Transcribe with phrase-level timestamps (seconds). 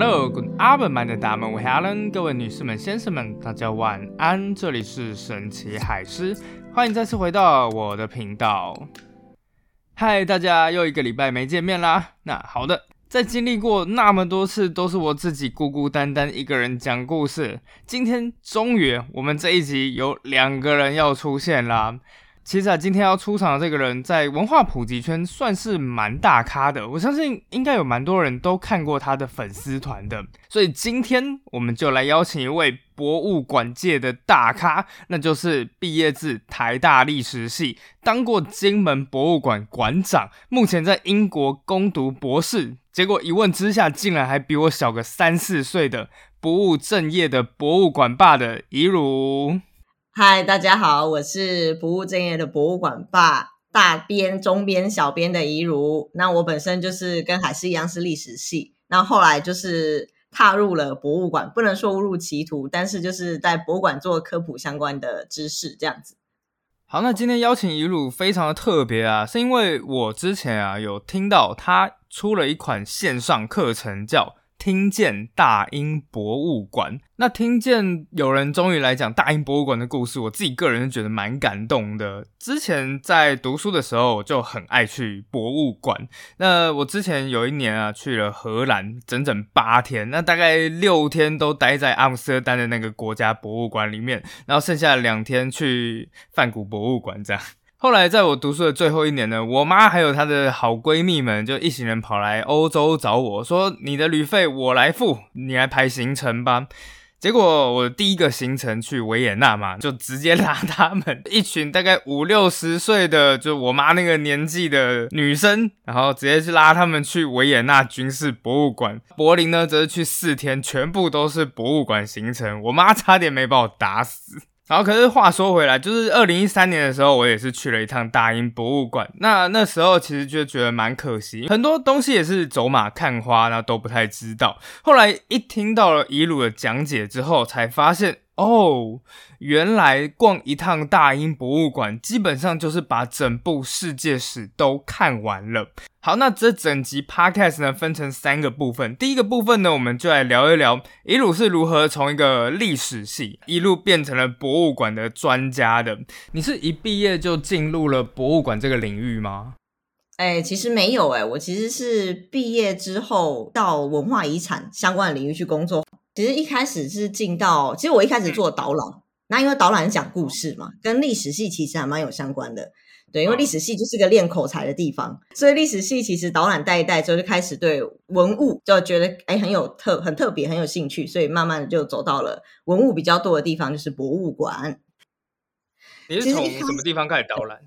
[0.00, 4.54] Hello，Good afternoon，大们，我 Helen，各位女士们、先生们，大家晚安。
[4.54, 6.36] 这里是神奇海狮，
[6.72, 8.80] 欢迎再次回到我的频道。
[9.94, 12.10] 嗨，大家又一个礼拜没见面啦。
[12.22, 21.98] 那好的，在经历过那么多次都是我自己孤孤单单一个人讲故事，今天终于我们这一集有两个人要出现啦。
[22.48, 26.88] 其实啊，今天要出场的这个人，在文化普及圈算是蛮大咖的。
[26.88, 30.24] 我相信应该有蛮多人都看过他的粉丝团的。
[30.48, 42.78] 所以今天我们就来邀请一位博物馆界的大咖，那就是毕业自台大历史系，当过金门博物馆馆长，目前在英国攻读博士。
[42.90, 46.08] 结果一问之下，竟然还比我小个三四岁的
[46.40, 49.60] 不务正业的博物馆霸的怡如。
[50.20, 56.10] 嗨，大家好，我是不务正业的博物馆霸大编、中编、小编的怡如。
[56.14, 66.16] 那我本身就是跟海狮一样是历史系，那后来就是踏入了博物馆，不能说误入歧途，但是就是在博物馆做科普相关的知识这样子。
[66.84, 74.34] 好，那今天邀请怡如非常的特别啊，是因为我之前啊有听到他出了一款线上课程叫。
[74.58, 82.26] 听见大英博物馆，那听见有人终于来讲大英博物馆的故事，我自己个人觉得蛮感动的。
[82.40, 97.40] 之前在读书的时候就很爱去博物馆，那我之前有一年啊去了荷兰，整整八天，那大概六天都待在阿姆斯特丹的那个国家博物馆里面，然后剩下两天去梵谷博物馆这样。
[97.80, 106.66] 后来，在我读书的最后一年呢，我妈还有她的好闺蜜们就一行人跑来欧洲找我说：“你的旅费我来付，你来排行程吧。”
[107.20, 119.00] 结果我第一个行程去维也纳嘛，就直接拉他们一群大概五六十岁的，就我妈那个年纪的女生，然后直接去拉他们去维也纳军事博物馆。
[119.16, 122.60] 柏林呢，则是去四天，全部都是博物馆行程。
[122.62, 124.42] 我妈差点没把我打死。
[124.68, 129.10] 然后，可是话说回来，就是二零一三年的时候，我也是去了一趟大英博物馆。
[129.20, 134.58] 那那时候其实就觉得蛮可惜，很多东西也是走马看花，那都不太知道。
[134.82, 138.18] 后来一听到了遗鲁的讲解之后，才发现。
[138.38, 139.00] 哦，
[139.40, 145.72] 原来逛一趟大英博物馆，基本上就是把整部世界史都看完了。
[146.00, 148.94] 好，那这整集 podcast 呢，分成三个部分。
[148.94, 155.98] 第一个部分呢，我们就来聊一聊伊鲁是如何从一个历史系一路变成了博物馆的专家的。
[156.30, 159.54] 你是一毕业就进入了博物馆这个领域吗？
[160.18, 165.84] 哎，其实没有哎，我其实是毕业之后到文化遗产相关的领域去工作。
[166.18, 168.88] 其实一开始是进到，其实我一开始做导览，
[169.28, 172.72] 那因为导览是讲故事嘛，跟历史系其实还蛮有相关的。
[173.12, 184.80] 对，因为历史系就是个练口才的地方，所以历史系其实导览带一带之后，就开始对文物就觉得哎很有特很特别很有兴趣，所以慢慢的就走到了文物比较多的地方，就是博物馆。
[186.08, 187.60] 你是从什么地方开始导览？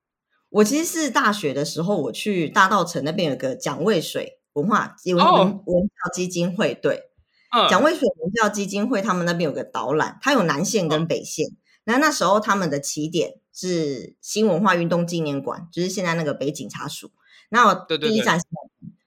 [0.48, 7.07] 我其实是大学的时候，我去大道城那边有个蒋渭水文化文文文教基金会，对。
[7.70, 11.46] 蒋渭水文教基金会，他们那边有个导览，它有南线跟北线。
[11.84, 17.10] 那那时候他们的起点是新文化运动纪念馆，就是现在那个北警察署。
[17.48, 18.44] 那第一站是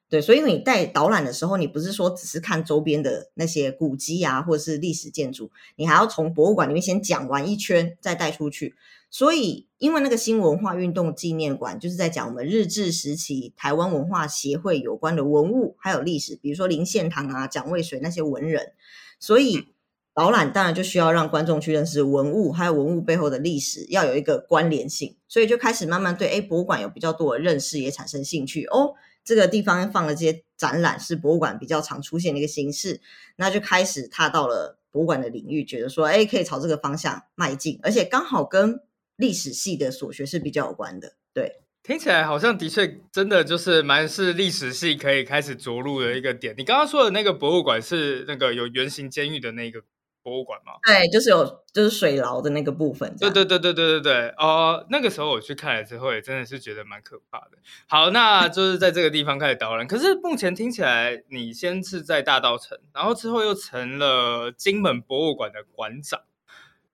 [0.10, 8.76] 对，所以你带导览的时候，你不是说只是看周边的那些古迹啊，或者是历史建筑，你还要从博物馆里面先讲完一圈，再带出去。
[9.12, 18.72] 所以，因为那个新文化运动纪念馆就是在讲我们日治时期台湾文化协会有关的文物还有历史，比如说林献堂啊、蒋渭水那些文人，
[19.20, 19.68] 所以
[20.14, 28.66] 导览当然就需要让观众去认识文物，还有文物背后的历史，要有一个关联性，所以就开始慢慢对哎博物馆有比较多的认识，也产生兴趣。
[28.66, 28.94] 哦。
[29.24, 33.00] 这个地方放了这些展览是博物馆比较常出现的一个形式，
[33.36, 38.82] 那就开始踏到了博物馆的领域，觉得说哎可以朝这个方向迈进，而且刚好跟
[39.22, 46.56] 历史系的所学是比较有关的，对，听起来好像的确真的就是蛮是历史系可以开始着陆的一个点。
[46.58, 49.82] 你刚刚说的那个博物馆是那个有圆形监狱的那个
[50.24, 50.74] 博物馆吗？
[50.86, 53.16] 对，就是有就是水牢的那个部分。
[53.20, 57.58] 对对对对对对对哦，那个时候我去看了之后，也真的是觉得蛮可怕的。
[57.88, 59.88] 好，那就是在这个地方开始导览。
[59.88, 66.22] 可是目前听起来，你先是在大道城，然后之后又成了金门博物馆的馆长。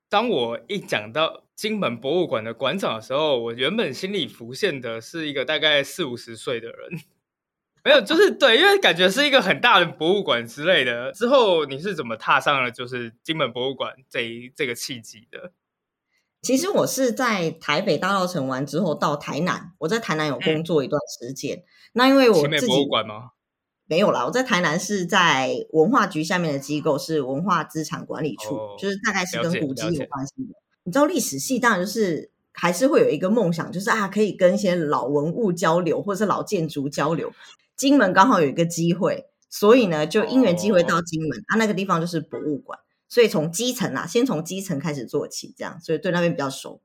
[0.09, 7.01] 当我一讲到金门博物馆的馆长的时候，我原本心里浮现的是一个大概四五十岁的人，
[7.83, 11.11] 没有，就是对，因为感觉是一个很大的博物馆之类的。
[11.11, 15.51] 之后你是怎么踏上了就是金门博物馆这一这个契机的？
[16.41, 21.63] 其实我是在台北大稻城完之后到台南，我在台南有工作一段时间。
[21.93, 23.31] 那因为我自己博物馆吗？
[23.87, 30.53] 没有啦，我在台南是在文化局下面的机构，是文化资产管理处，就是大概是跟古迹有关系的。
[30.83, 37.31] 你知道历史系当然就是还是会有一个梦想，就是啊可以跟一些老文物交流，或者是老建筑交流。
[37.75, 46.81] 金门刚好有一个机会，所以呢就因缘机会到金门，啊那个地方就是博物馆，所以从基层啊，先从基层开始做起，这样，所以对那边比较熟。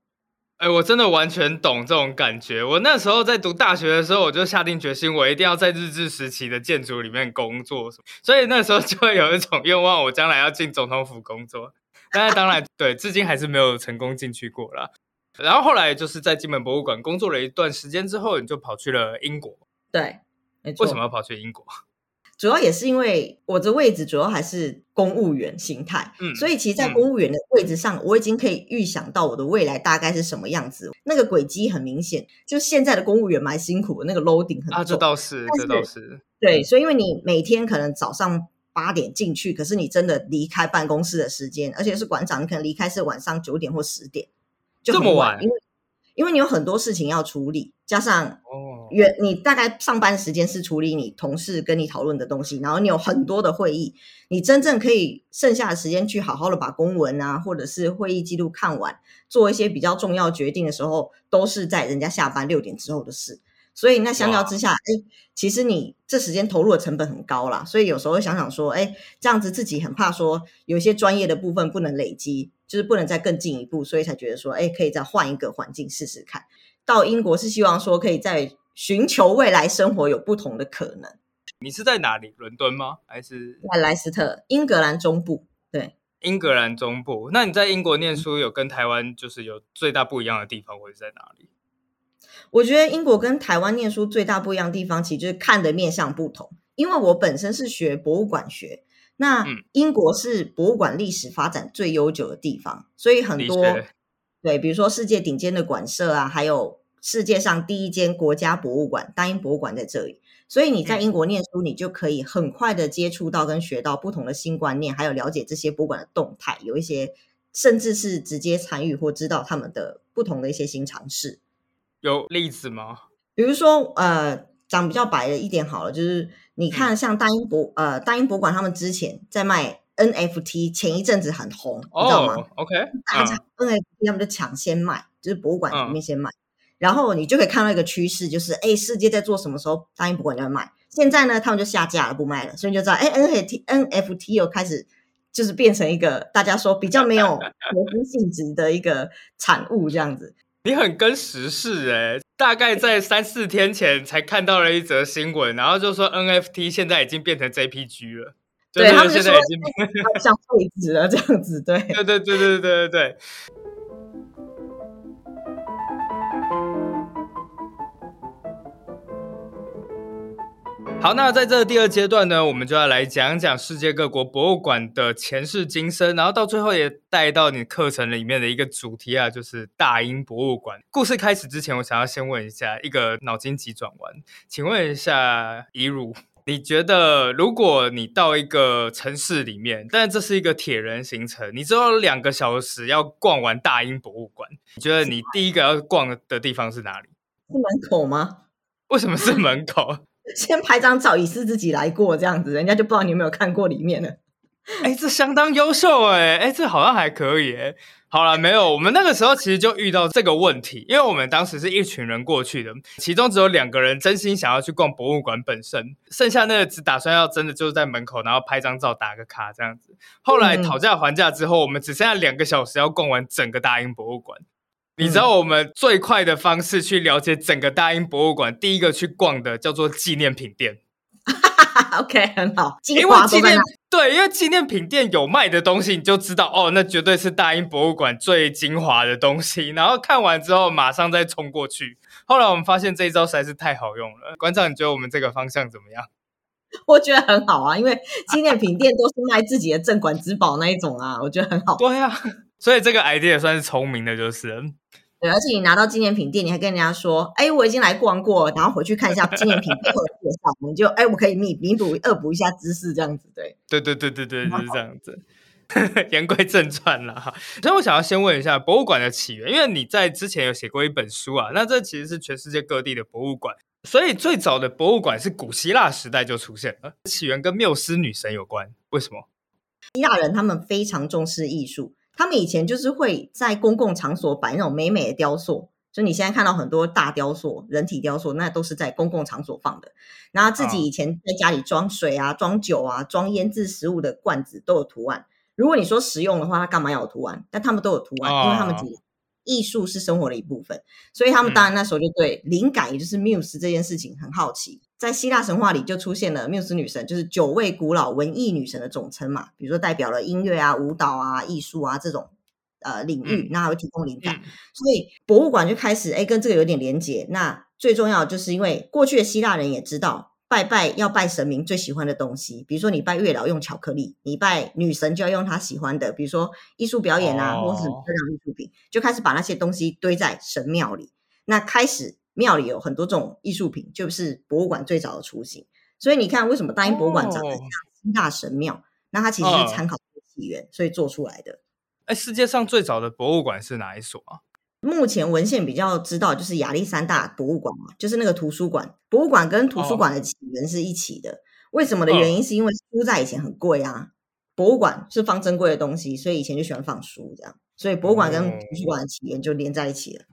[0.62, 2.62] 哎，我真的完全懂这种感觉。
[2.62, 7.90] 我那时候在读大学的时候，我就下定决心，我一定要在日治时期的建筑里面工作。
[8.22, 11.74] 所以那时候就会有一种愿望，我将来要进总统府工作。
[12.12, 14.88] 但是当然，对，至今还是没有成功进去过啦。
[15.36, 19.58] 然后后来就是在金门博物馆工作了一段时间之后，你就跑去了英国。
[19.90, 20.20] 对，
[20.78, 21.66] 为什么要跑去英国？
[22.38, 30.90] 主要也是因为我的位置主要还是公务员心态，嗯，所以其实，在公务员的位置上，我已经可以预想到我的未来大概是什么样子。
[31.04, 36.62] 那个轨迹很明显，就现在的公务员蛮辛苦的，那个 loading 很啊，这倒是，这倒是对。
[36.62, 44.26] 所以，因为你每天可能早上八点进去，可是你真的离开办公室的时间，而且是馆长，你可能离开是晚上九点或十点，
[44.82, 45.54] 就这么晚，因为。
[46.14, 48.61] 因为你有很多事情要处理，加上哦，
[48.92, 53.94] 原你大概上班时间是处理你同事跟你讨论的东西，然后你有很多的会议，
[54.28, 58.98] 你真正可以剩下的时间去好好的把公文啊，或者是会议记录看完，
[59.28, 63.40] 做一些比较重要决定的时候，都是在人家下班六点之后的事。
[63.74, 65.04] 所以那相较之下，哎，
[65.34, 67.64] 其实你这时间投入的成本很高啦。
[67.64, 72.50] 所以有时候想想说，哎，这样子自己很怕说有一些专业的部分不能累积。
[72.68, 76.44] 就是不能再更进一步，所以才觉得说，哎，可以再换一个环境试试看。
[76.86, 81.10] 到英国是希望说，可以在寻求未来生活有不同的可能。
[81.58, 82.34] 你是在哪里？
[82.36, 82.98] 伦敦吗？
[83.06, 85.46] 还是在莱斯特，英格兰中部？
[85.70, 87.30] 对，英格兰中部。
[87.32, 91.48] 那你在英国念书，有跟台湾就是有最大不一样的地方，会在哪里？
[92.50, 96.50] 我觉得英国跟台湾念书最大不一样的地方，其实就是看的面向不同。
[96.74, 98.84] 因为我本身是学博物馆学。
[99.16, 103.62] 那英国是博物馆历史发展最悠久的地方，所以很多
[104.42, 110.18] 对，比如说世界顶尖的馆舍啊，还有世界上第一间国家博物馆——大英博物馆在这里。
[110.48, 117.12] 所以你在英国念书，你就可以很快的接触到跟学到不同的新观念，还有了解这些博物馆的动态，有一些
[117.52, 121.40] 甚至是直接参与或知道他们的不同的一些新尝试。
[122.00, 123.00] 有例子吗？
[123.34, 126.30] 比如说，呃，讲比较白的一点好了，就是。
[126.54, 132.74] 你看，像大英博呃大英博物馆，他们之前在卖 NFT，前一阵子很红，你知道吗？OK，
[133.06, 136.30] 大家 NFT 他们就抢先卖，就是博物馆里面先卖，
[136.82, 140.68] 然后你就可以看到一个趋势，就是哎，世界在做什么时候，大英博物馆就会卖。
[140.88, 144.84] 现在呢，他们就下架了，不卖了，所以你就知道，哎，NFT NFT 又开始
[145.32, 147.38] 就是变成一个大家说比较没有
[147.70, 150.34] 投资性质的一个产物，这样子。
[150.64, 158.34] 你很跟时事哎，大概在三四天前才看到了一则新闻，然后就说 NFT 现在已经变成 JPG 了，
[158.72, 159.60] 对他们现在已经
[160.20, 163.16] 像废纸了这样子，对，对对对对对对对。
[171.02, 180.78] 好，那在这第二阶段呢，我们就要来讲讲世界各国博物馆的前世今生，然后到最后也带到你课程里面的一个主题啊，就是大英博物馆。
[180.92, 184.14] 故事开始之前，我想要先问一下一个脑筋急转弯，
[184.46, 186.14] 请问一下怡如，
[186.46, 197.08] 你觉得如果你到一个城市里面，但这是一个铁人行程，你只有两个小时要逛完大英博物馆，你觉得你第一个要逛的地方是哪里？
[197.48, 198.44] 是门口吗？
[198.90, 200.06] 为什么是门口？
[200.36, 204.18] 先拍张照，以示自己来过，这样子，人家就不知道你有没有看过里面了。
[204.84, 207.74] 哎，这相当优秀哎，哎，这好像还可以哎。
[208.06, 219.96] 好了，没有，我们那个时候其实就遇到这个问题，因为我们当时是一群人过去的，其中只有两个人真心想要去逛博物馆本身，剩下那个只打算要真的就是在门口，然后拍张照打个卡这样子。
[220.20, 224.38] 后来讨价还价之后，我们只剩下两个小时要逛完整个大英博物馆。
[224.96, 230.78] 你知道我们最快的方式去了解整个大英博物馆，第一个去逛的叫做纪念品店。
[231.98, 232.78] OK，很好。
[232.88, 233.58] 因为纪念
[233.88, 239.70] 对，因为纪念品店有卖的东西，你就知道哦，那绝对是大英博物馆最精华的东西。
[239.70, 241.98] 然后看完之后，马上再冲过去。
[242.26, 244.36] 后来我们发现这一招实在是太好用了。
[244.38, 246.04] 馆长，你觉得我们这个方向怎么样？
[246.86, 251.76] 我觉得很好啊，因为纪念品店都是卖自己的镇馆之宝那一种啊，我觉得很好。
[251.80, 252.10] 对啊，
[252.62, 254.62] 所以这个 idea 算是聪明的，就是。
[255.18, 265.18] 对，而且你拿到纪念品店，你还跟人家说：“哎，我已经来逛过，然后回去看一下纪念品背后的介绍，你就哎，我可以弥弥补、恶补一下知识，这样子。”对，对对对对对，就是这样子。
[266.12, 273.56] 言归正传了哈，所以我想要先问一下博物馆的起源，因为你在之前有写过一本书啊，那这其实是全世界各地的博物馆。
[273.82, 278.70] 所以最早的博物馆是古希腊时代就出现了，起源跟缪斯女神有关。
[278.90, 279.28] 为什么？
[279.96, 285.68] 希腊人他们非常重视艺术，他们以前就是会在公共场所摆那种美美的雕塑。
[285.92, 289.92] 就你现在看到很多大雕塑、人体雕塑，那都是在公共场所放的。
[290.30, 295.26] 然后自己以前在家里装水啊、装酒啊、装腌制食物的罐子都有图案。
[295.54, 297.44] 如果你说实用的话，它干嘛要有图案？
[297.50, 299.02] 但他们都有图案，因为他们觉得
[299.44, 300.82] 艺术是生活的一部分。
[301.12, 304.80] 所以他们当然那时候就对灵感，也就是缪斯这件事情很好奇。
[305.02, 309.48] 在希腊神话里就出现了缪斯女神，就是九位古老文艺女神的总称嘛。
[309.56, 312.28] 比如说代表了音乐啊、舞蹈啊、艺术啊这种。
[312.84, 314.34] 呃，领域那还会提供灵感，
[314.74, 317.24] 所以博物馆就开始哎，跟这个有点连结。
[317.30, 331.12] 那最重要就是因为过去的希腊人也知道拜拜要拜神明最喜欢的东西，比如说你拜月老用巧克力，你拜女神就要用她喜欢的，比如说艺术表演啊，或是各种艺术品，就开始把那些东西堆在神庙里。
[331.44, 335.66] 那开始庙里有很多这种艺术品，就是博物馆最早的雏形。
[335.98, 338.82] 所以你看，为什么大英博物馆长得像希腊神庙？
[339.10, 339.96] 那它其实是参考
[340.34, 341.60] 起源，所以做出来的。
[342.06, 344.40] 哎，世界上最早的博物馆是哪一所啊？
[344.80, 348.96] 目前文献比较知道就是亚历山大博物馆嘛，就是那个图书馆。
[349.08, 351.42] 博物馆跟图书馆的起源是一起的。
[351.70, 354.08] 为什么的原因是因为书在以前很贵啊，
[354.56, 360.24] 博物馆是放珍贵的东西，所以以前就喜欢放书这样，所以博物馆跟图书馆的起源就连在一起了。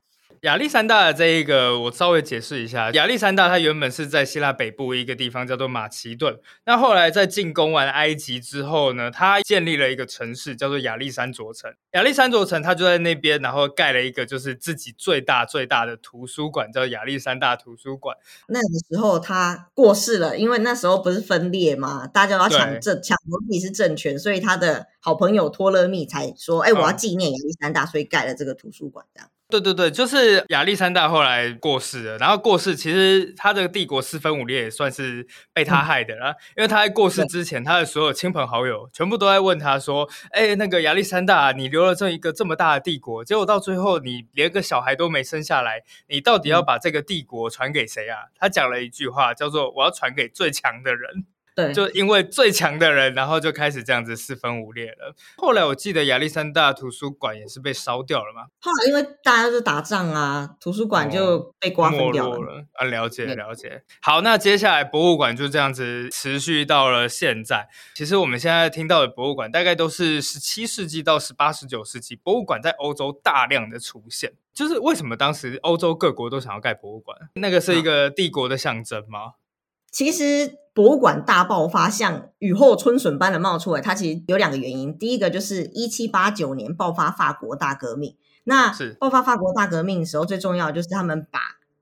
[0.44, 2.92] 亚历山大的这一个，我稍微解释一下。
[2.92, 11.74] 亚历山大他原本是在希腊北部一个地方叫做马其顿，那后来在进攻完埃及之后呢，他建立了一个城市叫做亚历山卓城。
[11.92, 18.16] 亚历山卓城他就在那边，然后盖了一个就是自己最大最大的图书馆，叫亚历山大图书馆。
[18.48, 29.30] 那个时候他过世了，因为那时候不是分裂嘛，大家都要抢政，抢自己是政权，所以他的好朋友托勒密才说：“哎，我要纪念亚历山大，所以盖了这个图书馆。”这样。
[29.50, 51.26] 对对对，就是亚历山大后来过世了，然后过世其实他这个帝国四分五裂也算是被他害的啦，因为他在过世之前，他的所有亲朋好友全部都在问他说：“哎，那个亚历山大，你留了这一个这么大的帝国，结果到最后你连个小孩都没生下来，你到底要把这个帝国传给谁啊？”他讲了一句话，叫做：“我要传给最强的人。”
[51.74, 55.14] 就因为最强的人，然后就开始这样子四分五裂了。
[55.38, 58.48] 后来我记得亚历山大图书馆也是被烧掉了嘛。
[58.62, 62.66] 后来因为大家都打仗啊，图书馆就被瓜分掉了。
[62.74, 63.84] 啊，了解了解。
[64.02, 67.68] 好，那接下来博物馆就这样子持续到了现在。
[67.96, 74.34] 其实我们现在听到的博物馆，大概都是十七世纪到十八、十九世纪，博物馆在欧洲大量的出现。
[74.54, 77.18] 就是为什么当时欧洲各国都想要盖博物馆？
[77.36, 79.34] 那个是一个帝国的象征吗？
[79.92, 84.98] 其实博物馆大爆发，像雨后春笋般的冒出来，它其实有两个原因。
[84.98, 91.42] 第一个就是一七八九年爆发法国大革命，那爆发法国大革命的时候，最重要就是他们把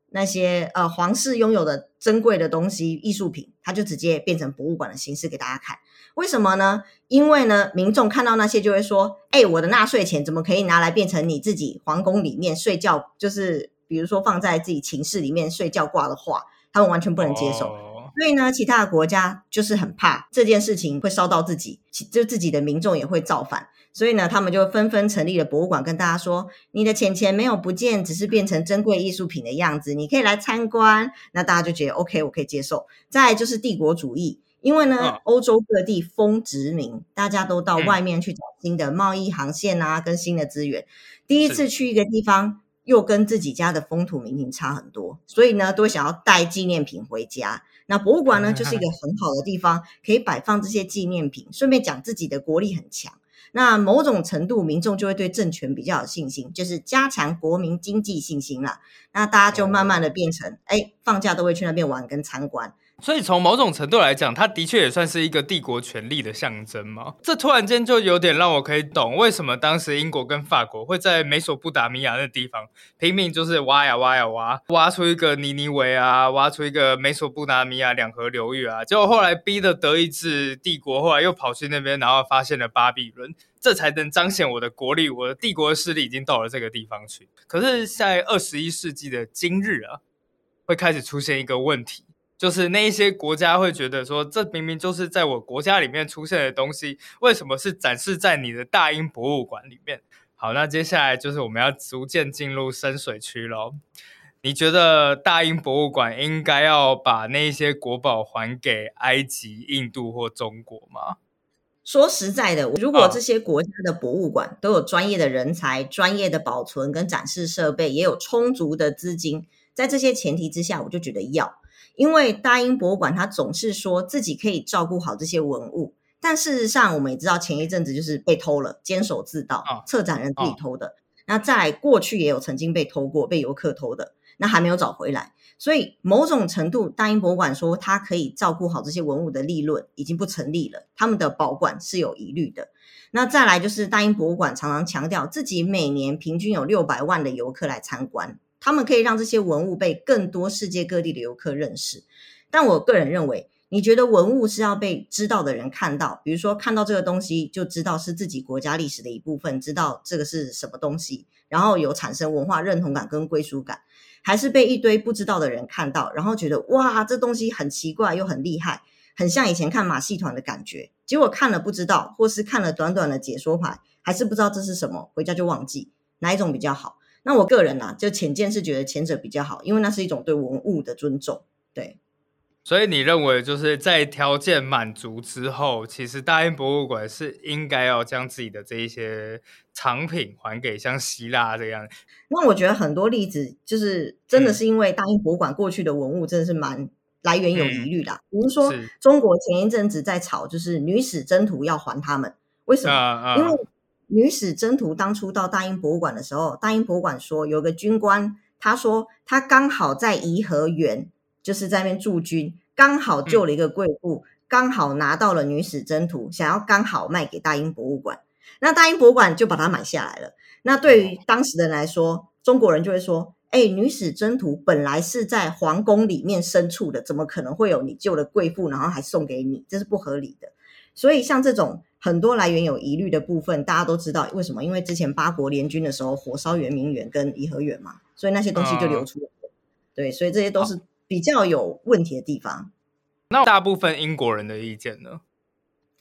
[0.10, 5.78] 那些呃皇室拥有的珍贵的东西、艺术品，它就直接变成博物馆的形式给大家看。
[6.16, 6.82] 为什么呢？
[7.08, 13.12] 因为呢，民众看到那些就会说：“哎，我的纳税钱怎么可以拿来变成你自己皇宫里面睡觉？
[13.20, 17.72] 就是比如说放在自己寝室里面睡觉挂的画，他们完全不能接受。”
[18.18, 21.80] 所以呢，其他的国家就是很怕这件事情会烧到自己，
[22.12, 23.68] 就自己的民众也会造反。
[23.94, 32.88] 所以呢，他们就纷纷成立了博物馆，跟大家说：“你的钱钱没有不见，只是变成珍贵艺术品的样子，你可以来参观。”那大家就觉得 OK，我可以接受。
[33.10, 40.86] 再就是帝国主义，因为呢，欧洲各地封殖民，大家都到外面去找新的贸易航线啊，跟新的资源。
[41.26, 47.64] 第一次去一个地方，又跟自己家的风土民情差很多，所以呢，都会想要带纪念品回家。
[47.88, 53.12] 那博物馆呢，就是一个很好的地方，可以摆放这些纪念品，顺便讲自己的国力很强。
[53.54, 58.80] 那某种程度，民众就会对政权比较有信心，就是加强国民经济信心了。
[59.14, 62.74] 那大家就慢慢的变成，哎，放假都会去那边玩跟参观。
[63.04, 67.14] 所以从某种程度来讲，它的确也算是一个帝国权力的象征嘛。
[67.22, 78.84] 这突然间就有点让我可以懂，为什么当时英国跟法国会在美索不达米亚那地方拼命就是挖呀挖呀挖，挖出一个尼尼维啊，挖出一个美索不达米亚两河流域啊。
[78.84, 87.30] 结果后来逼的德意志帝国后来又跑去那边，然后发现了巴比伦，这才能彰显我的国力，我的帝国的势力已经到了这个地方去。
[87.46, 90.02] 可是，在二十一世纪的今日啊，
[90.66, 92.04] 会开始出现一个问题。
[92.38, 100.02] 就是那一些国家会觉得说，这明明就是在我国家里面出现的东西，为什么是展示在你的大英博物馆里面？
[100.36, 103.74] 好，那接下来就是我们要逐渐进入深水区喽。
[104.44, 111.18] 你觉得大英博物馆应该要把那些国宝还给埃及、印度或中国吗？
[111.84, 119.48] 说实在的，如果这些国家的博物馆都有专业的人才、专业的保存跟展示设备，也有充足的资金。
[119.74, 121.60] 在这些前提之下，我就觉得要，
[121.98, 130.96] 因为大英博物馆它总是说自己可以照顾好这些文物，但事实上我们也知道，前一阵子就是被偷了，监守自盗，策展人自己偷的。
[131.26, 135.34] 那在过去也有曾经被偷过，被游客偷的，那还没有找回来。
[135.58, 140.88] 所以某种程度，大英博物馆说它可以照顾好这些文物的利润，已经不成立了。
[140.96, 142.70] 他们的保管是有疑虑的。
[143.10, 152.04] 那再来就是大英博物馆常常强调自己每年平均有六百万的游客来参观，他们可以让这些文物被更多世界各地的游客认识。
[152.50, 163.82] 但我个人认为，你觉得文物是要被知道的人看到，比如说看到这个东西就知道是自己国家历史的一部分，知道这个是什么东西，然后有产生文化认同感跟归属感。
[164.24, 168.82] 还是被一堆不知道的人看到，然后觉得哇，这东西很奇怪又很厉害，
[169.16, 170.92] 很像以前看马戏团的感觉。
[171.06, 175.92] 结果看了不知道，或是看了短短的解说牌，还是不知道这是什么，回家就忘记。
[176.20, 176.98] 哪一种比较好？
[177.28, 181.44] 那我个人呢，就浅见是觉得前者比较好，因为那是一种对文物的尊重。
[181.74, 181.98] 对。
[182.64, 189.42] 所以你认为就是在条件满足之后，其实大英博物馆是应该要将自己的这一些
[189.74, 191.86] 藏品还给像希腊这样。
[192.30, 196.90] 那我觉得很多例子就是真的是因为大英博物馆过去的文物真的是蛮
[197.24, 198.22] 来源有疑虑的。
[198.30, 202.34] 比如说中国前一阵子在吵，就是女史箴图要还他们，
[202.66, 203.36] 为什么？
[203.38, 203.68] 因为
[204.08, 211.10] 女史箴图当初到大英博物馆的时候，大英博物馆说有个军官，他说他刚好在颐和园。
[211.44, 218.20] 就是在那边驻军，刚好救了一个贵妇，刚好拿到了女史箴图，想要刚好卖给大英博物馆，
[218.60, 220.34] 那大英博物馆就把它买下来了。
[220.64, 229.64] 那对于当时的人来说，中国人就会说：“哎，女史箴图本来是在皇宫里面深处的，怎么可能会有你救了贵妇，然后还送给你？
[229.70, 230.50] 这是不合理的。”
[230.98, 234.62] 所以像这种很多来源有疑虑的部分，大家都知道为什么？
[234.62, 239.52] 因为之前八国联军的时候火烧圆明园跟颐和园嘛，所以那些东西就流出来了。
[239.96, 240.82] 对，所以这些都是。
[241.10, 242.70] 比较有问题的地方，
[243.30, 245.22] 那大部分英国人的意见呢？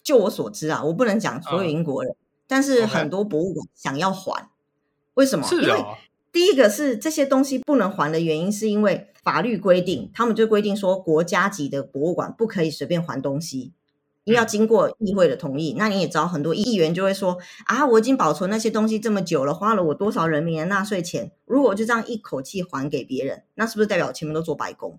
[0.03, 2.17] 就我所知啊，我不能讲所有英国人，
[2.49, 4.51] 但是很多博物馆想要还，
[5.15, 5.47] 为什么？
[5.53, 5.85] 因为
[6.33, 13.71] 第一个是这些东西不能还的原因，是因为法律规定，他们就规定说国家级的博物馆不可以随便还东西。
[14.27, 24.99] 因为要经过议会的同意，那你也知道，很多议员就会说啊，我已经保存那些东西这么久了，花了我多少人民的纳税钱，如果我就这样一口气还给别人，那是不是代表前面都做白工？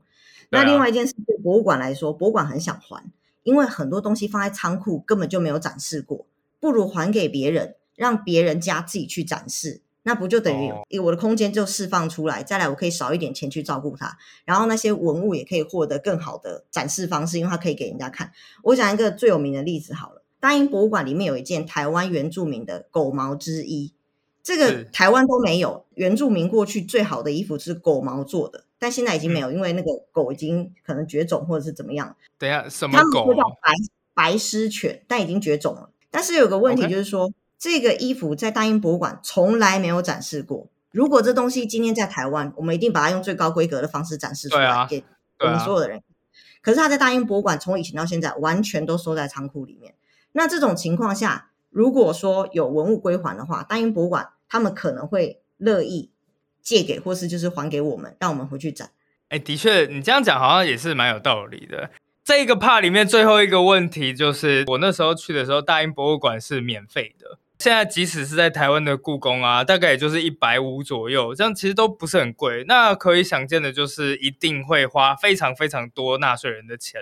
[0.49, 3.03] 那另外一件事，对博物馆来说，博物馆很想还，
[3.43, 6.25] 因为很多东西放在仓库根本就没有展示过，
[6.61, 9.81] 不如还给别人，让别人家自己去展示。
[10.07, 18.31] 那不就等于我的空间就释放出来，再来我可以少一点钱去照顾它，然后那些文物也可以获得更好的展示方式，因为它可以给人家看。
[18.63, 23.91] 我讲一个最有名的例子好了，大英博物馆里面有一件台湾原住民的狗毛之衣，
[24.41, 25.83] 这个台湾都没有。
[25.95, 32.15] 原住民过去最好的衣服是狗毛做的，但现在已经没有，因为那个狗已经可能绝种或者是怎么样。
[32.39, 33.33] 等下什么狗？
[33.33, 33.73] 叫白
[34.13, 35.89] 白狮犬，但已经绝种了。
[36.09, 37.29] 但是有个问题就是说。
[37.59, 40.67] 这个衣服在大英博物馆从来没有展示过。
[40.91, 45.03] 如果这东西今天在台湾，我们一定把它用最高规格的方式展示出来给
[45.39, 46.01] 我们所有的人。
[46.61, 49.95] 可是它在大英博物馆从以前到现在完全都收在仓库里面。
[50.33, 56.11] 那这种情况下，如果说有文物归还的话，大英博物馆他们可能会乐意
[56.61, 58.91] 借给或是就是还给我们，让我们回去展。
[59.29, 61.89] 哎，的确，你这样讲好像也是蛮有道理的。
[62.23, 67.39] 这个 part 里面最后一个问题就是，我那时候去的时候，大英博物馆是免费的。
[67.59, 72.63] 现在即使是在台湾的故宫啊，大概也就是一百五左右，这样其实都不是很贵。
[72.67, 77.01] 那可以想见的就是一定会花非常非常多纳税人的钱。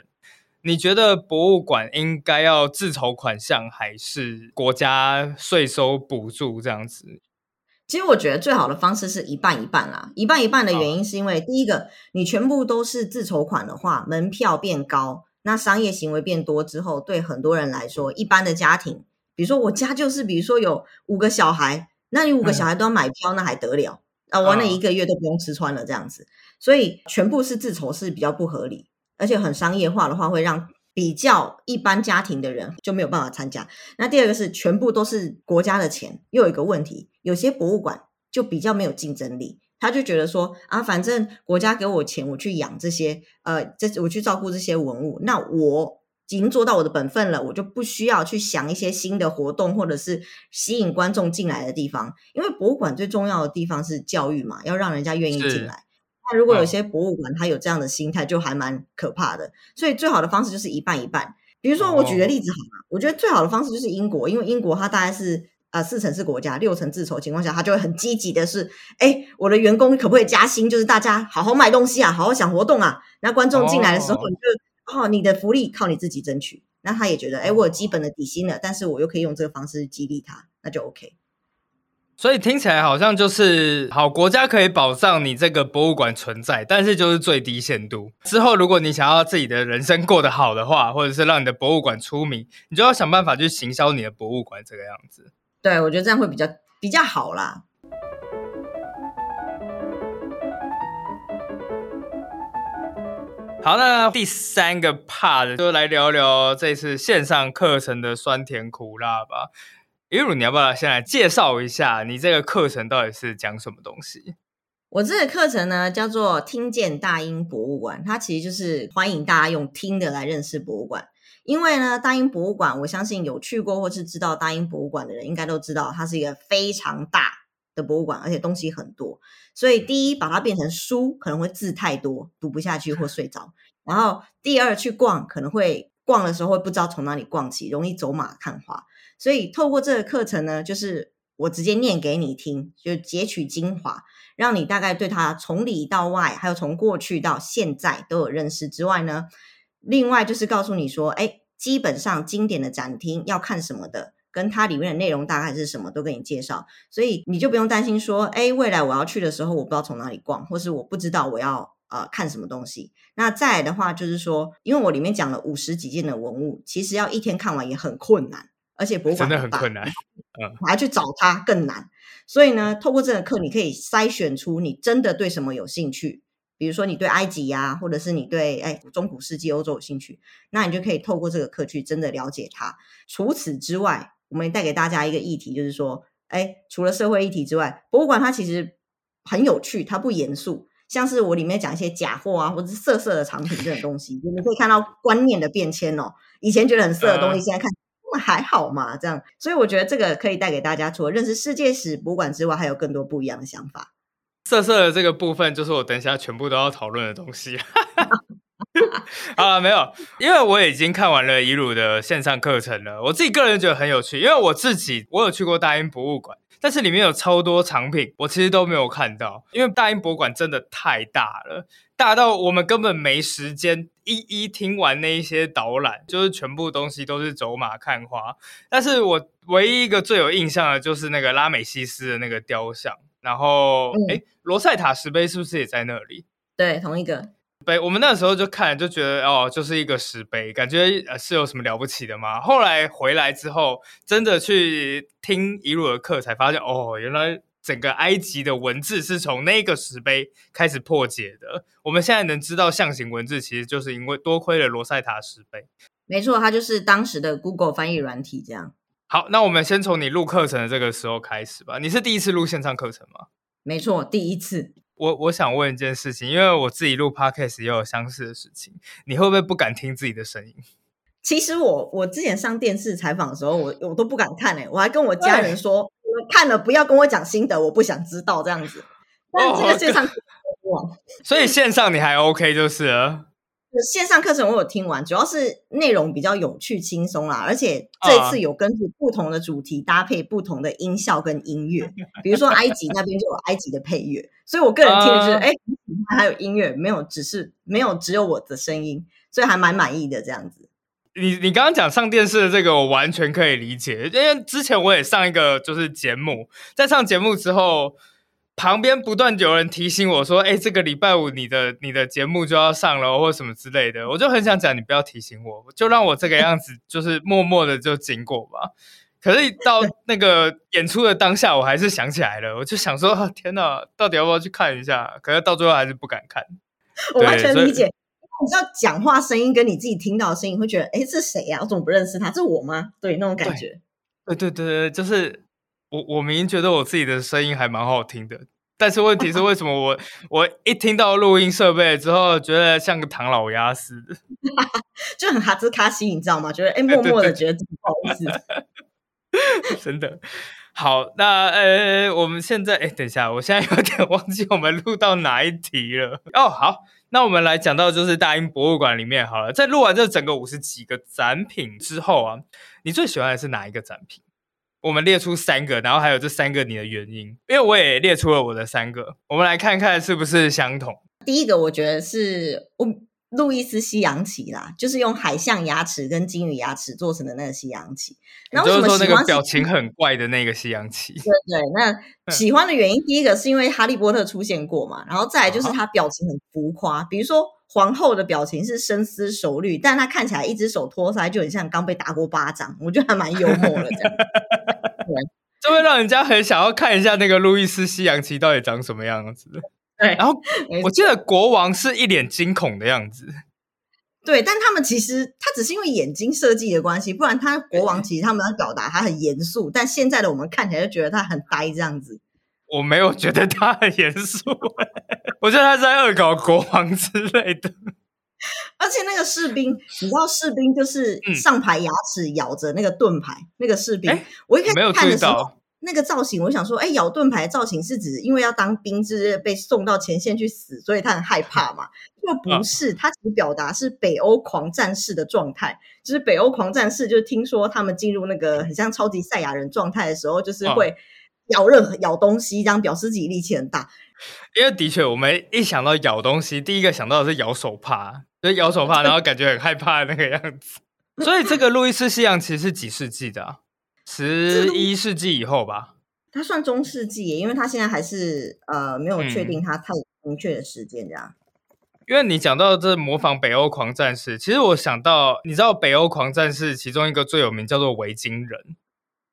[0.61, 7.21] 你觉得博物馆应该要自筹款项，还是国家税收补助这样子？
[7.87, 10.09] 其实我觉得最好的方式是一半一半啦。
[10.15, 19.03] 一半一半的原因是因为第一个，你全部都是自筹款的话，门票变高，那商业行为变多之后，对很多人来说，一般的家庭。
[19.35, 23.99] 比如说我家就是，比如说有五个小孩，那你五个小孩都要买票，那还得了？
[24.29, 26.25] 啊，玩了一个月都不用吃穿了这样子，
[26.59, 33.67] 所以全部是自筹是比较不合理，而且很商业化的话，会让比较一般家庭的人就没有办法参加。
[33.97, 46.04] 那第二个是全部都是国家的钱，又有一个问题，有些博物馆就比较没有竞争力，他就觉得说啊，反正国家给我钱，我去养这些，呃，这我去照顾这些文物，那我。
[46.29, 52.13] 已经做到我的本分了，我就不需要去想一些新的活动，或者是吸引观众进来的地方。
[52.33, 55.83] 因为博物馆最重要的地方是教育嘛，要让人家愿意进来。
[56.31, 59.51] 那如果有些博物馆它有这样的心态，就还蛮可怕的。
[59.75, 61.35] 所以最好的方式就是一半一半。
[61.61, 62.83] 比如说我举个例子好吗？
[62.89, 70.67] 我觉得最好的方式就是英国，因为英国它大概是啊四成是国家，六成自筹情况下，他就会很积极的是，哎，我的员工可不可以加薪？
[70.67, 72.99] 就是大家好好卖东西啊，好好想活动啊。
[73.21, 74.41] 那观众进来的时候，你就
[74.85, 76.63] 哦，你的福利靠你自己争取。
[76.81, 81.15] 那他也觉得，哎，我有基本的底薪了，但是我又可以用这个方式激励他，那就 OK。
[82.15, 88.11] 所以听起来好像就是好，国家可以保障你这个博物馆存在，但是就是最低限度。
[88.23, 95.33] 之后如果你想要自己的人生过得好的话，或者是让你的博物馆出名，你就要想办法去行销你的博物馆这个样子。
[95.61, 96.47] 对，我觉得这样会比较
[96.79, 97.63] 比较好啦。
[103.65, 109.49] 好，那第三个 part 就来聊聊这次线上课程的酸甜苦辣吧。
[110.07, 114.35] 比如，你要不要先来介绍一下你这个课程到底是讲什么东西？
[114.89, 121.07] 我这个课程呢，叫做“听见大英博物馆”，它其实就是欢迎大家用听的来认识博物馆。
[121.43, 127.31] 因为呢，大英博物馆，我相信有去过或是知道大英博物馆的人，应该都知道它是一个非常大
[127.75, 129.19] 的博物馆，而且东西很多。
[129.53, 133.53] 所以，第一，把它变成书，可能会字太多，读不下去或睡着；
[133.85, 138.85] 然后，第二，去逛，可能会逛的时候会不知道从哪里逛起，容易走马看花。
[139.19, 144.03] 所以透过这个课程呢，就是我直接念给你听，就截取精华，
[144.35, 149.27] 让你大概对它从里到外，还有从过去到现在都有认识之外呢，
[149.79, 162.91] 另外就是告诉你说，哎，基本上经典的展厅要看什么的，跟它里面的内容大概是什么，都给你介绍，所以你就不用担心说，哎，未来我要去的时候，我不知道从哪里逛，或是我不知道我要呃看什么东西。
[163.15, 168.49] 那再来的话，就是说，因为我里面讲了五十几件的文物，其实要一天看完也很困难。
[168.77, 171.89] 而且博物馆真的很困难，嗯，还要去找它更难。
[172.27, 176.23] 所以呢，透过这个课，你可以筛选出你真的对什么有兴趣。
[176.57, 180.19] 比如说，你对埃及呀，或者是你对哎中古世纪欧洲有兴趣，
[180.49, 182.77] 那你就可以透过这个课去真的了解它。
[183.07, 188.75] 除此之外，我们带给大家一个议题，就是说，哎，除了社会议题之外，博物馆它其实
[189.23, 190.67] 很有趣，它不严肃。
[190.89, 196.13] 像是我里面讲一些假货啊，或者是色色的藏品这种东西，你可以看到观念的变迁哦。
[196.41, 197.71] 以前觉得很色的东西，现在看。
[198.17, 203.93] 还好嘛，这样，所以我觉得这个可以带给大家，除了认识世界史博物馆之外，还有更多不一样的想法。
[204.45, 207.59] 色色的这个部分，就是我等一下全部都要讨论的东西。
[209.37, 216.37] 啊，没有，因为我已经看完了遗鲁的线上课程了，我自己个人觉得很有趣，因为我自己我有去过大英博物馆。
[216.61, 228.35] 但是里面有超多藏品，我其实都没有看到，因为大英博物馆真的太大了，大到我们根本没时间一一听完那一些导览，就是全部东西都是走马看花。
[228.67, 236.25] 但是我唯一一个最有印象的就是那个拉美西斯的那个雕像，然后哎，罗塞塔石碑是不是也在那里？
[236.57, 237.34] 对，同一个。
[237.65, 242.39] 碑，我们那时候就看，就觉得哦，就是一个石碑，感觉呃是有什么了不起的吗？
[242.39, 251.65] 后来回来之后，真的去听一路的课，才发现哦，原来整个埃及的文字是从那个石碑开始破解的。
[251.83, 255.65] 我们现在能知道象形文字，其实就是因为多亏了罗塞塔石碑。
[256.05, 258.73] 没错，它就是当时的 Google 翻译软体这样。
[259.07, 261.79] 好，那我们先从你录课程的这个时候开始吧。
[261.79, 263.27] 你是第一次录线上课程吗？
[263.63, 264.73] 没错，第一次。
[264.95, 268.73] 我我想问一件事情，因为我自己录 podcast 也有相似的事情，
[269.05, 270.55] 你会不会不敢听自己的声音？
[271.21, 275.91] 其实我我之前上电视采访的时候，我我都不敢看哎，我还跟我家人说，
[276.31, 278.83] 看了不要跟我讲心得，我不想知道这样子。
[279.31, 280.07] 但这个线上
[281.23, 283.25] 所以线上你还 OK 就是了。
[283.81, 295.51] 线上课程我有听完，主要是内容比较有趣轻松啦，而且这次有根据不同的主题搭配不同的音效跟音乐， 比如说埃及那边就有埃及的配乐，所以我个人听的就是，哎，
[296.17, 300.69] 还有音乐，没有只是没有只有我的声音，所以还蛮满意的这样子。
[301.15, 307.95] 你你刚刚讲上电视的这个，我完全可以理解，因为之前我也上一个就是节目，在上节目之后。
[308.55, 318.71] 旁边不断有人提醒我说：“哎，这个礼拜五你的你的节目就要上了，或什么之类的。”我就很想讲，你不要提醒我，就让我这个样子， 就是默默的就经过吧。
[319.21, 326.43] 可是到那个 演出的当下，我还是想起来了，我就想说：“天哪，到底要不要去看一下？”可是到最后还是不敢看。
[327.13, 331.57] 我完全理解，你知道讲话声音跟你自己听到的声音，会觉得：“哎，是谁呀？
[331.61, 332.31] 我怎么不认识他？
[332.31, 333.81] 是我吗？”对，那种感觉。
[334.25, 335.41] 对对对对，就是。
[335.89, 338.41] 我我明明觉得我自己的声音还蛮好听的，
[338.77, 344.15] 但是问题是为什么我 我一听到录音设备之后，觉得像个唐老鸭似的，
[345.17, 346.51] 就很哈兹卡西，你知道吗？
[346.51, 348.25] 觉得哎，默默的觉得自己不好意思。
[349.81, 350.19] 真的
[350.73, 356.21] 好，那呃，我们现在哎，等一下，我现在有点忘记我们录到哪一题了。
[356.33, 362.39] 哦，好，那我们来讲到就是大英博物馆里面好了，在录完这整个五十几个展品之后啊，
[362.83, 364.21] 你最喜欢的是哪一个展品？
[364.85, 370.93] 我们列出三个，然后还有这三个你的原因，因为我也列出了我的三个，我们来看看是不是相同。
[371.25, 372.87] 第一个，我觉得是我。
[373.31, 378.15] 路易斯西洋棋啦，就是用海象牙齿跟金鱼牙齿做成的那个西洋棋。
[378.49, 381.11] 然后说那个表情很怪的那个西洋棋。
[381.19, 394.13] 对对，那喜欢的原因，第一个是因为哈利波特出现过嘛，然后再来就是他表情很浮夸，比如说皇后的表情是深思熟虑，但她看起来一只手托腮，就很像刚被打过巴掌，我觉得还蛮幽默的这样。
[395.65, 399.49] 对，就会让人家很想要看一下那个路易斯西洋棋到底长什么样子。
[399.97, 400.33] 对，然后
[400.83, 403.27] 我记得国王是一脸惊恐的样子。
[404.25, 412.19] 对，但他们其实他只是因为眼睛设计的关系，不然他国王其实他们要表达他很严肃，但现在的我们看起来就觉得他很呆这样子。
[412.67, 414.39] 我没有觉得他很严肃，
[415.41, 417.71] 我觉得他在恶搞国王之类的。
[418.85, 424.15] 而且那个士兵，你知道士兵就是上排牙齿咬着那个盾牌，那个士兵，
[424.47, 425.53] 我一开始看的时候。
[425.81, 431.83] 那个造型，我想说，哎，咬盾牌造型是指因为要当兵，就是被送到前线去死，所以他很害怕嘛？
[432.23, 440.95] 又不是，他其实表达是北欧狂战士的状态，就是北欧狂战士，就是听说他们进入那个很像超级赛亚人状态的时候，就是会
[441.49, 443.87] 咬任何咬东西，这样表示自己力气很大。
[444.55, 450.79] 因为的确，我们一想到咬东西，第一个想到的是咬手帕，就咬手帕，然后感觉很害怕那个样子。
[451.23, 453.59] 所以这个路易斯西洋其实是几世纪的？
[454.07, 455.95] 十一世纪以后吧，
[456.31, 461.33] 它算中世纪，因为它现在还是呃没有确定它太明确的时间这样。
[462.07, 468.75] 因为你讲到这模仿北欧狂战士，其实我想到，你知道北欧狂战士其中一个最有名叫做维京人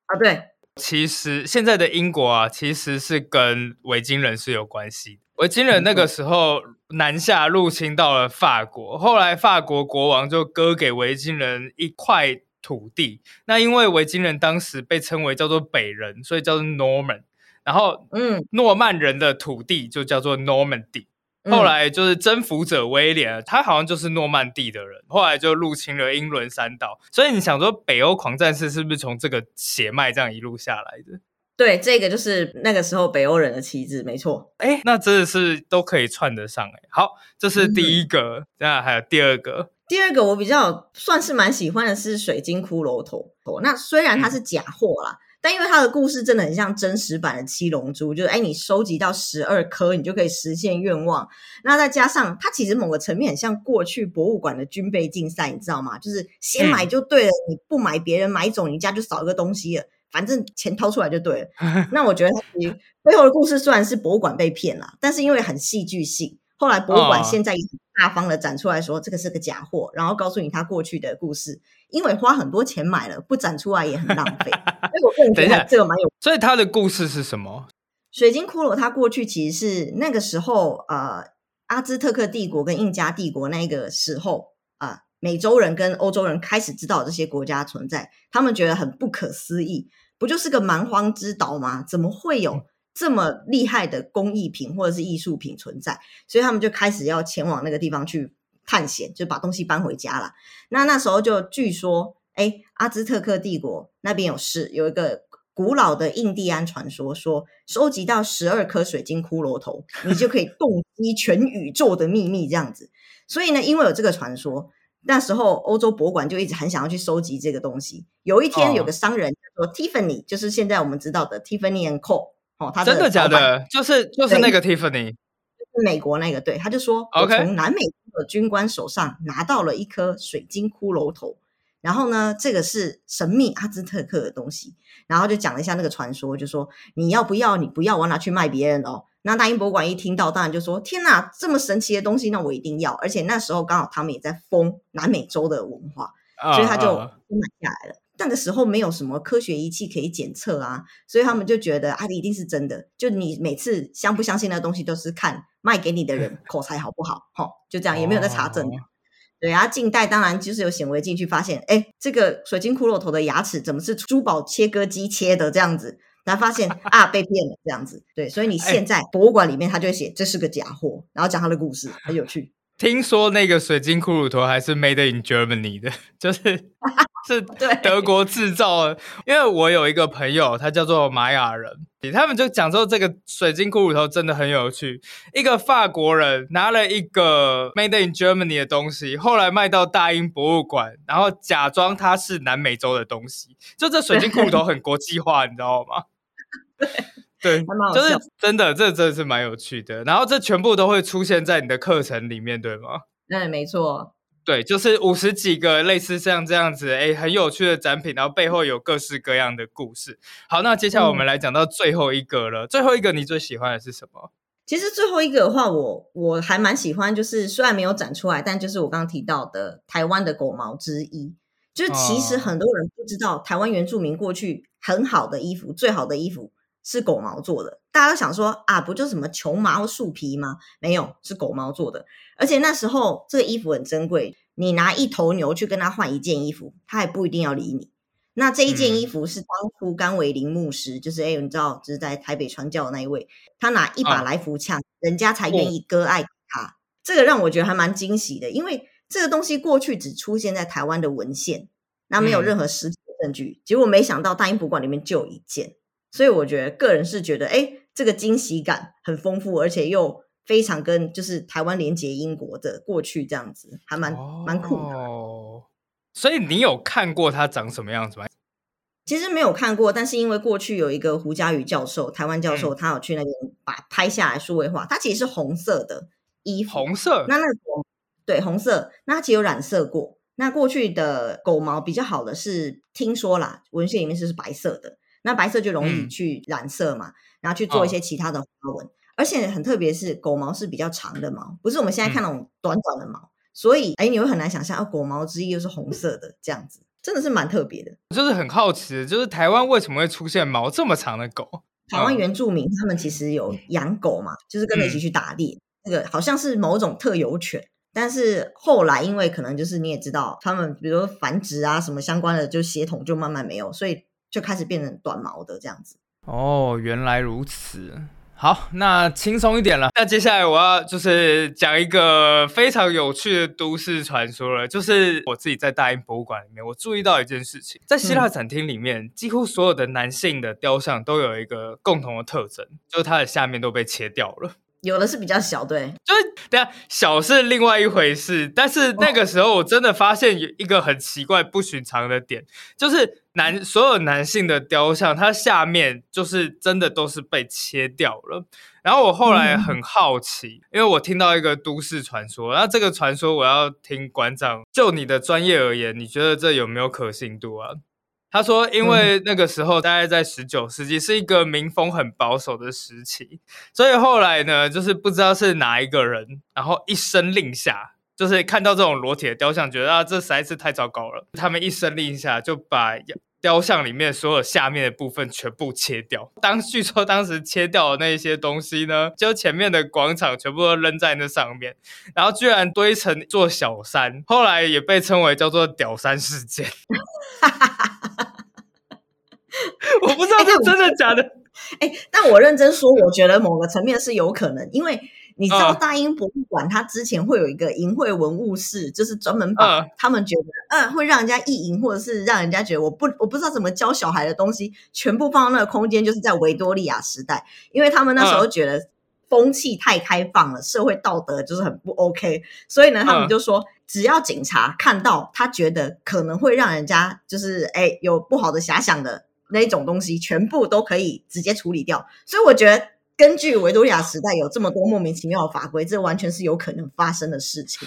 [0.06, 0.16] 啊？
[0.18, 5.20] 对，其实现在的英国啊，其实是跟维京人是有关系。
[5.36, 12.40] 维京人那个时候南下入侵到了法国，后来法国国王就割给维京人一块。
[12.64, 17.22] 土地，那因为维京人当时被称为叫做北人，所以叫做 Norman。
[17.64, 21.06] 然后，嗯，诺曼人的土地就叫做 Normandy。
[21.50, 27.00] 后来就是征服者威廉，他好像就是诺曼底的人，后来就入侵了英伦三岛。
[27.10, 31.20] 所以你想说，北欧狂战士是不是从这个血脉这样一路下来的？
[31.56, 34.52] 对，这个就是那个时候北欧人的旗帜，没错。
[34.56, 36.64] 哎，那真的是都可以串得上。
[36.64, 39.70] 哎，好，这是第一个，那还有第二个。
[39.86, 51.28] 第二个我比较算是蛮喜欢的是水晶骷髅头，那虽然它是假货啦，但因为它的故事真的很像真实版的七龙珠，就是哎，你收集到十二颗，你就可以实现愿望。
[51.64, 55.98] 那再加上它其实某个层面很像过去博物馆的军备竞赛，你知道吗？
[55.98, 61.48] 就是先买就对了，你不买别人买走，你家就少一个东西了，反正钱掏出来就对了。
[61.90, 66.38] 那我觉得它其实背后的故事虽然是博物馆被骗了，但是因为很戏剧性。
[66.62, 67.60] 后来博物馆现在也
[68.00, 74.52] 大方的展出来说这个是个假货，然后告诉你他过去的故事，因为花很多钱买了，不展出来也很浪费。
[74.92, 76.12] 所以我个人觉得这个蛮有。
[76.20, 77.66] 所以他的故事是什么？
[78.12, 81.24] 水晶骷髅他过去其实是那个时候，呃，
[81.66, 91.84] 阿兹特克帝国跟印加帝国那个时候啊，美洲人跟欧洲人开始知道这些国家存在，他们觉得很不可思议，不就是个蛮荒之岛吗？
[91.88, 92.62] 怎么会有？
[92.94, 98.34] 这么厉害的工艺品或者是艺术品存在，所以他们就开始要前往那个地方去
[98.66, 100.32] 探险，就把东西搬回家了。
[100.68, 105.22] 那那时候就据说，哎，阿兹特克帝国那边有事，有一个
[105.54, 112.90] 古老的印第安传说，说收集到十二颗水晶骷髅头，你就可以 洞悉全宇宙的秘密这样子。
[113.26, 114.70] 所以呢，因为有这个传说，
[115.02, 118.06] 那时候欧洲博物馆就一直很想要去收集这个东西。
[118.22, 122.31] 有一天，有个商人叫做 Tiffany，就是现在我们知道的 Tiffany and Co。
[122.84, 123.64] 真的假的？
[123.70, 126.40] 就是就是那个 Tiffany，是美国那个。
[126.40, 127.78] 对，他就说，我从南美
[128.12, 131.38] 的军官手上拿到了一颗水晶骷髅头，
[131.80, 134.74] 然后呢，这个是神秘阿兹特克的东西，
[135.06, 137.56] 然后就讲了一下那个传说，就说你要不要？
[137.56, 139.04] 你不要，我拿去卖别人哦。
[139.24, 142.92] 那大英博物馆一听到，当然就说，天哪，这么神奇的东西，那我一定要。
[142.94, 146.12] 而且那时候刚好他们也在封南美洲的文化，
[146.54, 147.08] 所以他就买
[147.60, 148.01] 下来了。
[148.22, 152.88] 那个时候没有什么科学仪器可以检测啊，所以他们就觉得啊，一定是真的。
[152.96, 158.68] 就你每次相不相信那东西，都是看卖给你的人 口才好不好，哈，就这样，也没有在查证。
[159.40, 165.98] 对啊，近代当然就是有显微镜去发现，哎，这个水晶骷髅头的牙齿怎么是珠宝切割机切的这样子？
[166.24, 168.04] 然后发现啊，被骗了这样子。
[168.14, 172.52] 对，所以你 现在博物馆里面他就会写这是个假货，然后讲他的故事，很有趣。
[172.78, 176.40] 听说那个水晶骷髅头还是 made in Germany 的， 就是
[177.28, 177.40] 是
[177.82, 178.98] 德国制造的。
[179.24, 185.00] 因为我有一个朋友，他叫做玛雅人，他们就讲说这个水晶骷髅头真的很有趣。
[185.32, 193.56] 一个法国人拿了一个 made in Germany 的东西，后来卖到大英博物馆，然后假装它是南美洲的东西。
[193.78, 196.04] 就这水晶骷髅头很国际化，你知道吗？
[197.42, 197.64] 对。
[197.92, 200.04] 就是真的，这真的是蛮有趣的。
[200.04, 203.00] 然后这全部都会出现在你的课程里面，对吗？
[203.28, 204.14] 嗯，没错。
[204.44, 210.18] 对，就是五十几个类似像这样子，哎，很有趣的展品，然后背后有各式各样的故事。
[210.48, 212.66] 好，那接下来我们来讲到最后一个了。
[212.66, 214.32] 最后一个你最喜欢的是什么？
[214.66, 221.34] 其实最后一个的话，我我还蛮喜欢，就是虽然没有展出来，但就是我刚刚提到的台湾的狗毛之一。
[221.74, 226.52] 就是其实很多人不知道，台湾原住民过去很好的衣服，最好的衣服。
[226.84, 230.58] 是狗毛做的，大家都想说啊，不就什么球毛树皮吗？
[230.80, 232.04] 没有，是狗毛做的。
[232.36, 237.90] 而且那时候这个衣服很珍贵，你拿一头牛去跟他换一件衣服，他还不一定要理你。
[238.34, 243.28] 那这一件衣服是当初甘为林牧师，就是哎，你知道，就是在台北传教的那一位，
[243.60, 246.76] 他拿一把来福枪，人家才愿意割爱给他。
[247.04, 251.68] 这个让我觉得还蛮惊喜的，因为这个东西过去只出现在台湾的文献，
[252.08, 253.60] 那没有任何实体证据。
[253.64, 255.76] 结果没想到大英博物馆里面就有一件。
[256.12, 264.14] 所以我觉得，个人是觉得，哎，这个惊喜感很丰富，而且又非常跟就是台湾连接英国的过去这样子，还蛮
[264.46, 264.94] 蛮酷的。
[264.94, 265.64] 哦，
[266.12, 268.26] 所以你有看过它长什么样子吗？
[269.04, 274.86] 其实没有看过，但是因为过去有一个胡家宇教授，台湾教授，他有去那边把拍下来数位化。
[274.88, 276.08] 它其实是红色的
[276.44, 277.24] 衣服，红色。
[277.26, 277.58] 那那个
[278.24, 280.18] 对红色，那它其实有染色过。
[280.36, 284.98] 那过去的狗毛比较好的是，听说啦，文献里面是是白色的。
[285.22, 297.92] 那白色就容易去染色嘛，然后去做一些其他的花纹，而且很特别是狗毛是比较长的毛，不是我们现在看那种短短的毛，所以哎，你会很难想象啊，狗毛之一又是红色的这样子，真的是蛮特别的。
[298.10, 301.62] 就是很好奇，就是台湾为什么会出现毛这么长的狗？
[301.88, 314.04] 台湾原住民他们其实有养狗嘛，就是跟着一起去打猎，那个好像是某种特有犬，但是后来因为可能就是你也知道，他们比如说繁殖啊什么相关的，就血统就慢慢没有，所以。
[314.32, 318.02] 就开始变成短毛的这样子哦，原来如此。
[318.34, 319.90] 好，那轻松一点了。
[319.94, 334.56] 那接下来我要就是讲一个非常有趣的都市传说了，就是我自己在大英博物馆里面，我注意到一件事情，在希腊展厅里面，几乎所有的男性的雕像都有一个共同的特征，就是它的下面都被切掉了。
[334.82, 342.44] 有的是比较小，对，就是等下小是另外一回事，但是那个时候我真的发现有一个很奇怪、不寻常的点，
[342.76, 348.44] 就是男所有男性的雕像，它下面就是真的都是被切掉了。
[348.82, 357.68] 然后我后来很好奇，因为我听到一个都市传说，那这个传说我要听馆长就你的专业而言，你觉得这有没有可信度啊？
[358.32, 363.40] 他说：“因为那个时候大概在十九世纪，是一个民风很保守的时期，
[363.74, 371.26] 所以后来呢，就是不知道是哪一个人，然后一声令下，就是看到这种裸体的雕像，觉得啊，这实在是太糟糕了。
[371.34, 372.96] 他们一声令下，就把
[373.42, 376.30] 雕像里面所有下面的部分全部切掉。
[376.40, 381.74] 当据说当时切掉的那些东西呢，就前面的广场全部都扔在那上面，
[382.14, 386.66] 然后居然堆成一座小山，后来也被称为叫做‘屌山事件
[390.02, 391.22] ’。”我不知道这真的假的，
[391.80, 394.98] 哎，但我认真说，我觉得某个层面是有可能，因为
[395.36, 408.88] 你知道大英博物馆它之前会有一个淫秽文物室，就是专门把他们觉得嗯会让人家意淫，或者是让人家觉得我不我不知道怎么教小孩的东西，全部放到那个空间，就是在维多利亚时代，因为他们那时候觉得
[409.28, 419.24] 风气太开放了，社会道德就是很不 OK，所以呢，他们就说只要警察看到他觉得可能会让人家就是哎有不好的遐想的。
[419.54, 422.86] 那一种东西全部都可以直接处理掉，所以我觉得
[423.22, 427.86] 根据维多利亚时代有这么多莫名其妙的法规，这完全是有可能发生的事情。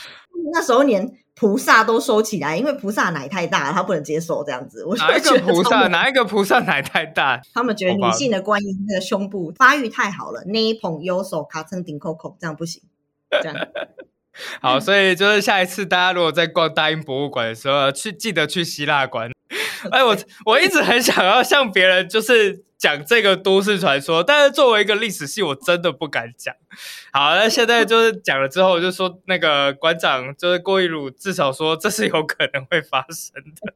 [0.54, 4.86] 那时候连菩萨都收起来，因为菩萨奶太大，他不能接受这样子。
[4.98, 5.88] 哪一个菩萨？
[5.90, 7.42] 哪一个菩萨奶太大？
[7.54, 12.82] 他们觉得女性的观音那个胸部发育太好了，那捧右手卡成顶扣扣，这样不行。
[13.30, 13.68] 这样
[14.64, 19.30] 好，所以就是下一次大家如果在逛大英博物馆的时候，去记得去希腊馆。
[19.92, 20.16] 哎，我
[20.48, 26.54] 我一直很想要向别人就是讲这个都市传说，但是作为一个历史系，我真的不敢讲。
[27.12, 33.74] 好，那现在就是讲了之后，就说那个馆长就是郭一鲁，至少说这是有可能会发生的。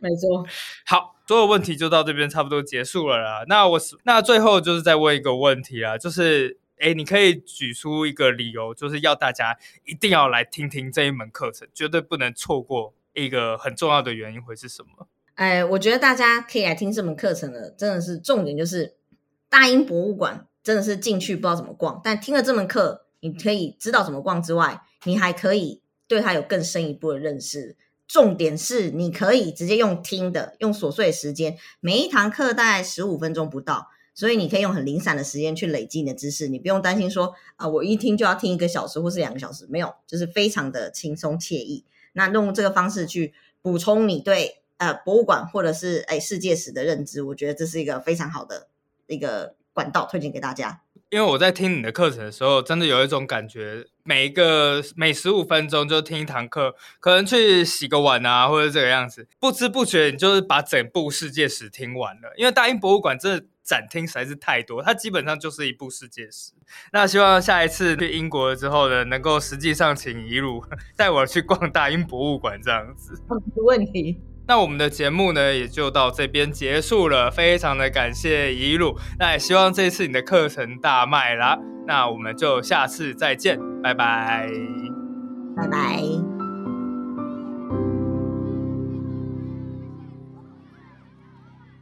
[0.00, 0.46] 没错。
[0.86, 3.44] 好，所有问题就到这边差不多结束了啦。
[3.48, 12.94] 那我是那最后就是再问一个问题啦，就是哎，你可以举出一个理由，就是要大家一定要来听听这一门课程，绝对不能错过。
[13.14, 15.08] 一个很重要的原因会是什么？
[15.36, 18.96] 哎，我觉得大家可以来听这门课程的，真的是重点就是
[19.48, 27.76] 大英博物馆，真的是进去不知道怎么逛，但听了这门课，你可以知道怎么逛之外，你还可以对它有更深一步的认识。
[28.08, 33.88] 重点是你可以直接用听的，用琐碎的时间，每一堂课大概十五分钟不到。
[34.14, 41.84] 所以你可以用很零散的时间去累积你的知识，你不用担心说啊，我一听就要听一个小时或是两个小时，没有，就是非常的轻松惬意。
[42.14, 48.68] 那用这个方式去补充你对呃博物馆或者是哎世界史的认知，我觉得这是一个非常好的
[49.06, 50.82] 一个管道，推荐给大家。
[51.10, 62.32] 因为我在听你的课程的时候，真的有一种感觉，每一个每十五分钟就听一堂课，可能去洗个碗啊，或者这个样子，不知不觉你就是把整部世界史听完了。
[62.36, 63.46] 因为大英博物馆真的。
[63.66, 66.52] 展厅实在是太多，它基本上就是一部世界史。
[66.92, 70.64] 那希望下一次去英国之后呢，能够实际上请一路
[70.96, 73.20] 带我去逛大英博物馆这样子。
[73.28, 74.20] 没问题。
[74.48, 77.30] 那我们的节目呢，也就到这边结束了。
[77.30, 81.58] 非常的感谢一路，那也希望这次你的课程大卖啦。
[81.86, 84.48] 那我们就下次再见，拜拜，
[85.56, 86.35] 拜拜。